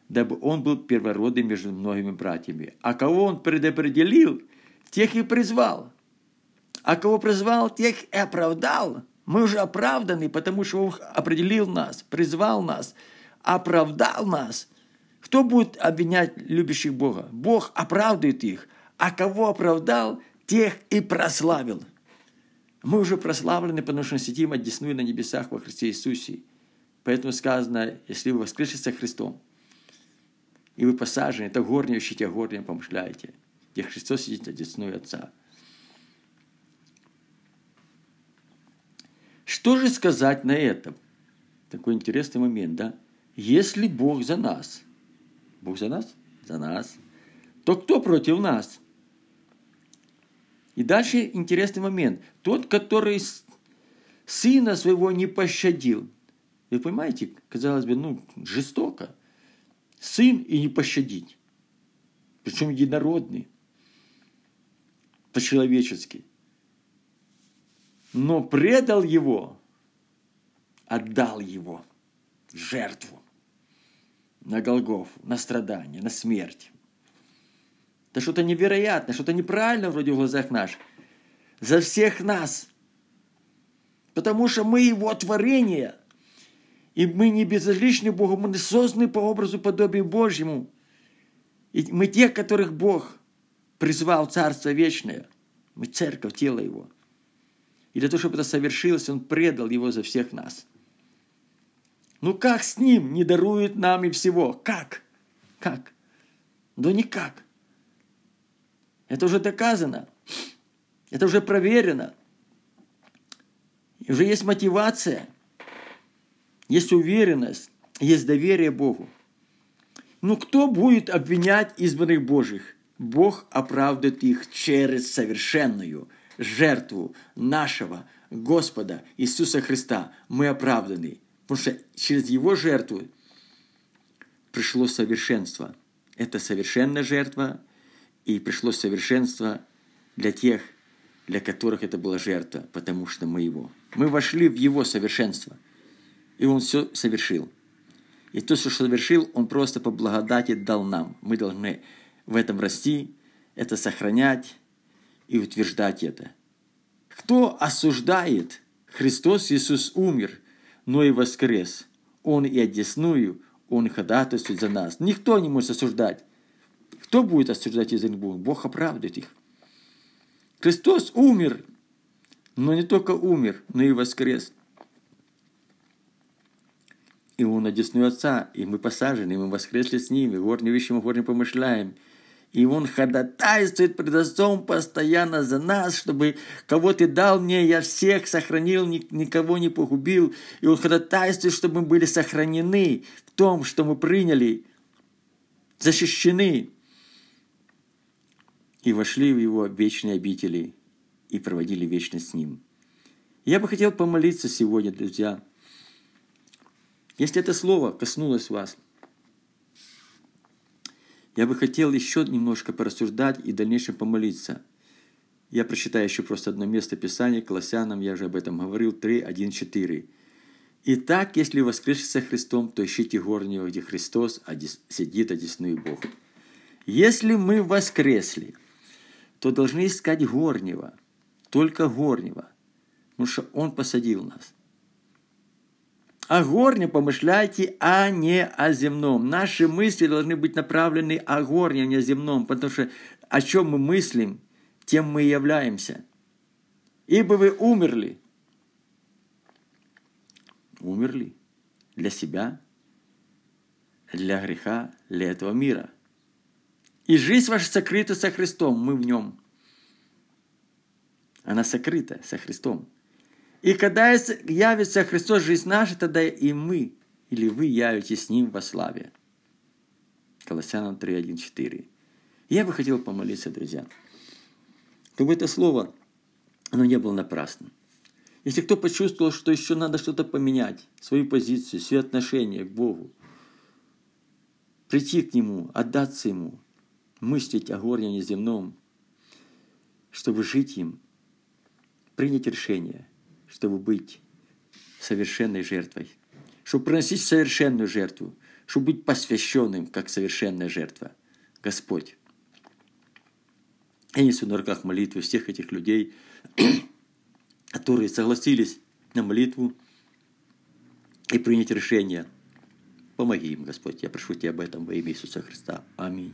дабы 0.09 0.39
он 0.41 0.63
был 0.63 0.77
первородным 0.77 1.49
между 1.49 1.73
многими 1.73 2.11
братьями. 2.11 2.75
А 2.83 2.95
кого 2.95 3.25
он 3.25 3.43
предопределил, 3.43 4.43
тех 4.91 5.15
и 5.15 5.23
призвал– 5.23 5.93
а 6.85 6.97
кого 6.97 7.19
призвал, 7.19 7.71
тех 7.71 8.05
и 8.13 8.17
оправдал. 8.17 9.03
Мы 9.25 9.43
уже 9.45 9.59
оправданы, 9.59 10.29
потому 10.29 10.65
что 10.65 10.85
Он 10.85 10.95
определил 11.15 11.67
нас, 11.67 12.03
призвал 12.03 12.63
нас, 12.63 12.95
оправдал 13.43 14.27
нас. 14.27 14.69
Кто 15.21 15.43
будет 15.43 15.79
обвинять 15.79 16.35
любящих 16.37 16.93
Бога? 16.93 17.27
Бог 17.33 17.73
оправдывает 17.75 18.45
их. 18.45 18.69
А 18.99 19.11
кого 19.11 19.49
оправдал, 19.49 20.21
тех 20.47 20.77
и 20.91 21.01
прославил. 21.01 21.83
Мы 22.83 23.01
уже 23.01 23.17
прославлены, 23.17 23.83
потому 23.83 24.05
что 24.05 24.19
сидим 24.19 24.53
одесную 24.53 24.95
на 24.95 25.01
небесах 25.01 25.51
во 25.51 25.59
Христе 25.59 25.89
Иисусе. 25.89 26.41
Поэтому 27.03 27.33
сказано, 27.33 27.99
если 28.09 28.31
вы 28.31 28.41
воскресли 28.41 28.77
со 28.77 28.93
Христом, 28.93 29.41
и 30.77 30.85
вы 30.85 30.95
посажены, 30.95 31.51
то 31.51 31.63
горнее 31.63 31.99
ищите, 31.99 32.29
горнее 32.29 32.63
помышляете, 32.63 33.33
где 33.73 33.83
Христос 33.83 34.23
сидит 34.23 34.49
одесную 34.49 34.97
Отца. 34.97 35.31
Что 39.45 39.77
же 39.77 39.89
сказать 39.89 40.45
на 40.45 40.53
этом? 40.53 40.95
Такой 41.71 41.95
интересный 41.95 42.41
момент, 42.41 42.77
да? 42.77 42.95
Если 43.37 43.89
Бог 43.89 44.25
за 44.25 44.37
нас, 44.37 44.83
Бог 45.61 45.79
за 45.79 45.89
нас? 45.89 46.15
За 46.47 46.59
нас. 46.59 46.97
То 47.65 47.77
кто 47.77 48.01
против 48.01 48.41
нас? 48.41 48.81
И 50.75 50.83
дальше 50.83 51.31
интересный 51.33 51.83
момент. 51.83 52.23
Тот, 52.43 52.67
который 52.67 53.21
сына 54.27 54.77
своего 54.77 55.11
не 55.13 55.27
пощадил. 55.27 56.11
Вы 56.71 56.81
понимаете, 56.81 57.31
казалось 57.49 57.85
бы, 57.85 57.95
ну, 57.95 58.23
жестоко. 58.37 59.15
Сын 60.01 60.39
и 60.39 60.61
не 60.61 60.69
пощадить. 60.69 61.37
Причем 62.43 62.71
единородный. 62.71 63.49
По-человечески 65.33 66.25
но 68.15 68.43
предал 68.43 69.03
его, 69.03 69.61
отдал 70.87 71.41
его 71.41 71.85
жертву 72.53 73.21
на 74.41 74.63
Голгофу, 74.63 75.21
на 75.25 75.37
страдания, 75.37 76.01
на 76.01 76.11
смерть. 76.11 76.71
Это 78.15 78.21
что-то 78.21 78.45
невероятное, 78.45 79.13
что-то 79.13 79.33
неправильно 79.33 79.91
вроде 79.91 80.13
в 80.13 80.15
глазах 80.15 80.53
наших. 80.53 80.79
За 81.59 81.81
всех 81.81 82.21
нас. 82.21 82.69
Потому 84.15 84.47
что 84.47 84.63
мы 84.63 84.83
его 84.83 85.13
творение. 85.15 85.97
И 86.95 87.09
мы 87.09 87.31
не 87.31 87.45
безразличны 87.45 88.13
Богу, 88.13 88.37
мы 88.37 88.55
созданы 88.55 89.09
по 89.09 89.19
образу 89.19 89.59
подобию 89.59 90.05
Божьему. 90.05 90.71
И 91.73 91.91
мы 91.91 92.07
те, 92.07 92.29
которых 92.29 92.73
Бог 92.73 93.19
призвал 93.79 94.29
в 94.29 94.31
Царство 94.31 94.69
Вечное. 94.69 95.27
Мы 95.75 95.87
церковь, 95.87 96.35
тело 96.35 96.61
Его. 96.61 96.89
И 97.95 97.99
для 97.99 98.09
того, 98.09 98.21
чтобы 98.21 98.35
это 98.35 98.45
совершилось, 98.45 99.09
Он 99.09 99.19
предал 99.19 99.69
Его 99.69 99.91
за 99.91 100.05
всех 100.05 100.31
нас. 100.31 100.69
Ну 102.21 102.35
как 102.35 102.63
с 102.63 102.79
Ним 102.79 103.13
не 103.13 103.25
дарует 103.25 103.75
нам 103.75 104.05
и 104.05 104.11
всего? 104.11 104.53
Как? 104.53 105.03
Как? 105.59 105.93
Да 106.77 106.93
никак. 106.93 107.44
Это 109.09 109.27
уже 109.27 109.39
доказано. 109.39 110.09
Это 111.11 111.27
уже 111.27 111.41
проверено. 111.41 112.15
И 114.01 114.13
уже 114.13 114.25
есть 114.25 114.45
мотивация, 114.45 115.29
есть 116.69 116.93
уверенность, 116.93 117.71
есть 118.01 118.27
доверие 118.27 118.71
Богу. 118.71 119.09
Ну 120.21 120.37
кто 120.37 120.69
будет 120.69 121.11
обвинять 121.11 121.75
избранных 121.79 122.25
Божьих? 122.25 122.75
Бог 122.99 123.47
оправдывает 123.51 124.23
их 124.23 124.51
через 124.51 125.13
совершенную 125.13 126.09
жертву 126.39 127.15
нашего 127.35 128.07
Господа 128.31 129.03
Иисуса 129.17 129.61
Христа. 129.61 130.13
Мы 130.29 130.49
оправданы. 130.49 131.19
Потому 131.47 131.61
что 131.61 131.79
через 131.95 132.29
Его 132.29 132.57
жертву 132.57 133.03
пришло 134.53 134.87
совершенство. 134.87 135.75
Это 136.17 136.39
совершенная 136.39 137.03
жертва, 137.03 137.61
и 138.25 138.39
пришло 138.39 138.73
совершенство 138.73 139.61
для 140.17 140.33
тех, 140.33 140.63
для 141.27 141.41
которых 141.41 141.83
это 141.83 141.99
была 141.99 142.19
жертва, 142.19 142.67
потому 142.73 143.07
что 143.07 143.27
мы 143.27 143.43
Его. 143.43 143.71
Мы 143.95 144.09
вошли 144.09 144.49
в 144.49 144.55
Его 144.55 144.85
совершенство, 144.85 145.57
и 146.39 146.47
Он 146.47 146.61
все 146.61 146.91
совершил. 146.95 147.49
И 148.33 148.41
то, 148.41 148.57
что 148.57 148.71
совершил, 148.71 149.31
Он 149.35 149.47
просто 149.47 149.81
по 149.81 149.91
благодати 149.91 150.55
дал 150.55 150.85
нам. 150.85 151.17
Мы 151.21 151.37
должны 151.37 151.83
в 152.27 152.37
этом 152.37 152.61
расти, 152.61 153.15
это 153.55 153.77
сохранять 153.77 154.57
и 155.29 155.39
утверждать 155.39 156.03
это. 156.03 156.33
Кто 157.09 157.57
осуждает? 157.61 158.61
Христос 158.87 159.51
Иисус 159.51 159.93
умер, 159.95 160.41
но 160.87 161.03
и 161.05 161.11
воскрес. 161.11 161.87
Он 162.23 162.45
и 162.45 162.59
одесную, 162.59 163.41
Он 163.69 163.89
ходатайствует 163.89 164.61
за 164.61 164.69
нас. 164.69 165.01
Никто 165.01 165.39
не 165.39 165.49
может 165.49 165.71
осуждать. 165.71 166.25
Кто 167.05 167.23
будет 167.23 167.51
осуждать 167.51 167.95
Бога? 168.13 168.39
Бог 168.39 168.65
оправдывает 168.65 169.19
их. 169.19 169.27
Христос 170.61 171.13
умер, 171.15 171.65
но 172.57 172.75
не 172.75 172.83
только 172.83 173.13
умер, 173.13 173.63
но 173.73 173.83
и 173.83 173.93
воскрес. 173.93 174.53
И 177.37 177.45
Он 177.45 177.67
одесную 177.67 178.09
Отца, 178.09 178.51
и 178.55 178.65
мы 178.65 178.79
посажены, 178.79 179.33
и 179.33 179.37
мы 179.37 179.51
воскресли 179.51 179.99
с 179.99 180.11
Ним, 180.11 180.35
и 180.35 180.39
горние 180.39 180.73
вещи 180.73 180.93
мы 180.93 181.01
горне 181.01 181.23
помышляем– 181.23 181.95
и 182.55 182.67
Он 182.67 182.87
ходатайствует 182.87 183.97
пред 183.97 184.15
Отцом 184.15 184.65
постоянно 184.65 185.43
за 185.43 185.59
нас, 185.59 185.99
чтобы 185.99 186.37
кого 186.69 186.93
Ты 186.93 187.09
дал 187.09 187.41
мне, 187.41 187.67
я 187.67 187.81
всех 187.81 188.29
сохранил, 188.29 188.87
никого 188.87 189.59
не 189.59 189.69
погубил. 189.69 190.33
И 190.61 190.67
Он 190.67 190.77
ходатайствует, 190.77 191.53
чтобы 191.53 191.81
мы 191.81 191.87
были 191.87 192.05
сохранены 192.05 193.03
в 193.27 193.33
том, 193.33 193.65
что 193.65 193.85
мы 193.85 193.97
приняли, 193.97 194.65
защищены 195.81 196.71
и 198.85 198.93
вошли 198.93 199.33
в 199.33 199.39
Его 199.39 199.67
вечные 199.67 200.15
обители 200.15 200.75
и 201.31 201.39
проводили 201.39 201.85
вечность 201.85 202.29
с 202.29 202.35
Ним. 202.35 202.61
Я 203.45 203.59
бы 203.61 203.69
хотел 203.69 203.91
помолиться 203.91 204.49
сегодня, 204.49 204.93
друзья. 204.93 205.43
Если 207.19 207.41
это 207.41 207.53
слово 207.53 207.91
коснулось 207.91 208.51
вас– 208.51 208.77
я 211.37 211.47
бы 211.47 211.57
хотел 211.57 211.93
еще 211.93 212.25
немножко 212.25 212.73
порассуждать 212.73 213.41
и 213.45 213.53
в 213.53 213.57
дальнейшем 213.57 213.97
помолиться. 213.97 214.63
Я 215.51 215.65
прочитаю 215.65 216.05
еще 216.05 216.23
просто 216.23 216.51
одно 216.51 216.65
место 216.65 216.97
Писания, 216.97 217.41
Колоссянам, 217.41 218.01
я 218.01 218.13
уже 218.13 218.27
об 218.27 218.37
этом 218.37 218.59
говорил, 218.59 218.93
3, 218.93 219.21
1, 219.21 219.51
4. 219.51 220.07
«Итак, 220.87 221.37
если 221.37 221.61
воскресли 221.61 222.05
со 222.05 222.21
Христом, 222.21 222.71
то 222.71 222.85
ищите 222.85 223.21
горнего, 223.21 223.69
где 223.69 223.81
Христос 223.81 224.43
сидит, 224.89 225.31
одесную 225.31 225.77
Бога. 225.77 226.09
Если 226.87 227.35
мы 227.35 227.63
воскресли, 227.63 228.55
то 229.45 229.51
должны 229.51 229.85
искать 229.85 230.27
горнего, 230.27 230.95
только 231.51 231.87
горнего, 231.89 232.49
потому 233.11 233.27
что 233.27 233.45
Он 233.53 233.73
посадил 233.73 234.25
нас 234.25 234.55
о 236.29 236.43
горне 236.43 236.89
помышляйте, 236.89 237.77
а 237.81 238.09
не 238.09 238.47
о 238.47 238.73
земном. 238.73 239.29
Наши 239.29 239.69
мысли 239.69 240.07
должны 240.07 240.37
быть 240.37 240.57
направлены 240.57 241.19
о 241.19 241.43
горне, 241.43 241.83
а 241.83 241.87
не 241.87 241.97
о 241.97 242.01
земном, 242.01 242.47
потому 242.47 242.73
что 242.73 242.89
о 243.29 243.43
чем 243.43 243.69
мы 243.71 243.79
мыслим, 243.79 244.41
тем 244.87 245.05
мы 245.05 245.25
и 245.25 245.29
являемся. 245.29 246.03
Ибо 247.07 247.35
вы 247.35 247.51
умерли. 247.51 248.19
Умерли 250.81 251.37
для 251.95 252.09
себя, 252.09 252.59
для 254.11 254.41
греха, 254.41 254.91
для 255.11 255.31
этого 255.31 255.53
мира. 255.53 255.91
И 257.07 257.17
жизнь 257.17 257.51
ваша 257.51 257.71
сокрыта 257.71 258.15
со 258.15 258.31
Христом, 258.31 258.79
мы 258.79 258.97
в 258.97 259.05
нем. 259.05 259.39
Она 261.43 261.63
сокрыта 261.65 262.21
со 262.25 262.39
Христом. 262.39 262.89
И 263.61 263.75
когда 263.75 264.13
явится 264.13 265.05
Христос 265.05 265.43
жизнь 265.43 265.69
наша, 265.69 265.99
тогда 265.99 266.23
и 266.23 266.53
мы, 266.53 266.95
или 267.31 267.49
вы 267.49 267.67
явитесь 267.67 268.27
с 268.27 268.29
Ним 268.31 268.51
во 268.51 268.63
славе. 268.63 269.13
Колоссянам 270.45 270.97
3, 270.97 271.15
1, 271.15 271.37
4. 271.37 271.85
Я 272.51 272.65
бы 272.65 272.73
хотел 272.73 272.99
помолиться, 272.99 273.51
друзья, 273.51 273.87
чтобы 275.15 275.33
это 275.33 275.47
слово, 275.47 275.95
оно 276.71 276.85
не 276.85 276.99
было 276.99 277.13
напрасным. 277.13 277.73
Если 278.45 278.61
кто 278.61 278.77
почувствовал, 278.77 279.33
что 279.33 279.51
еще 279.51 279.75
надо 279.75 279.97
что-то 279.97 280.25
поменять, 280.25 280.87
свою 281.01 281.27
позицию, 281.27 281.81
свои 281.81 282.01
отношения 282.01 282.65
к 282.65 282.71
Богу, 282.71 283.11
прийти 284.89 285.23
к 285.23 285.33
Нему, 285.33 285.71
отдаться 285.73 286.29
Ему, 286.29 286.59
мыслить 287.25 287.71
о 287.71 287.79
горне 287.79 288.13
неземном, 288.13 288.77
чтобы 290.11 290.43
жить 290.43 290.77
им, 290.77 291.01
принять 292.17 292.47
решение– 292.47 293.09
чтобы 293.55 293.79
быть 293.79 294.21
совершенной 294.99 295.63
жертвой, 295.63 296.11
чтобы 296.65 296.87
приносить 296.87 297.23
совершенную 297.23 297.87
жертву, 297.87 298.35
чтобы 298.67 298.87
быть 298.87 299.05
посвященным, 299.05 299.87
как 299.87 300.09
совершенная 300.09 300.69
жертва. 300.69 301.13
Господь. 301.63 302.17
Я 304.17 304.25
несу 304.25 304.47
на 304.47 304.57
руках 304.57 304.83
молитвы 304.83 305.21
всех 305.21 305.49
этих 305.49 305.71
людей, 305.71 306.15
которые 307.69 308.09
согласились 308.09 308.81
на 309.15 309.23
молитву 309.23 309.73
и 311.31 311.39
принять 311.39 311.71
решение. 311.71 312.27
Помоги 313.17 313.53
им, 313.53 313.63
Господь. 313.63 314.03
Я 314.03 314.11
прошу 314.11 314.35
Тебя 314.35 314.51
об 314.51 314.59
этом 314.59 314.85
во 314.85 314.95
имя 314.95 315.13
Иисуса 315.13 315.43
Христа. 315.43 315.85
Аминь. 315.97 316.33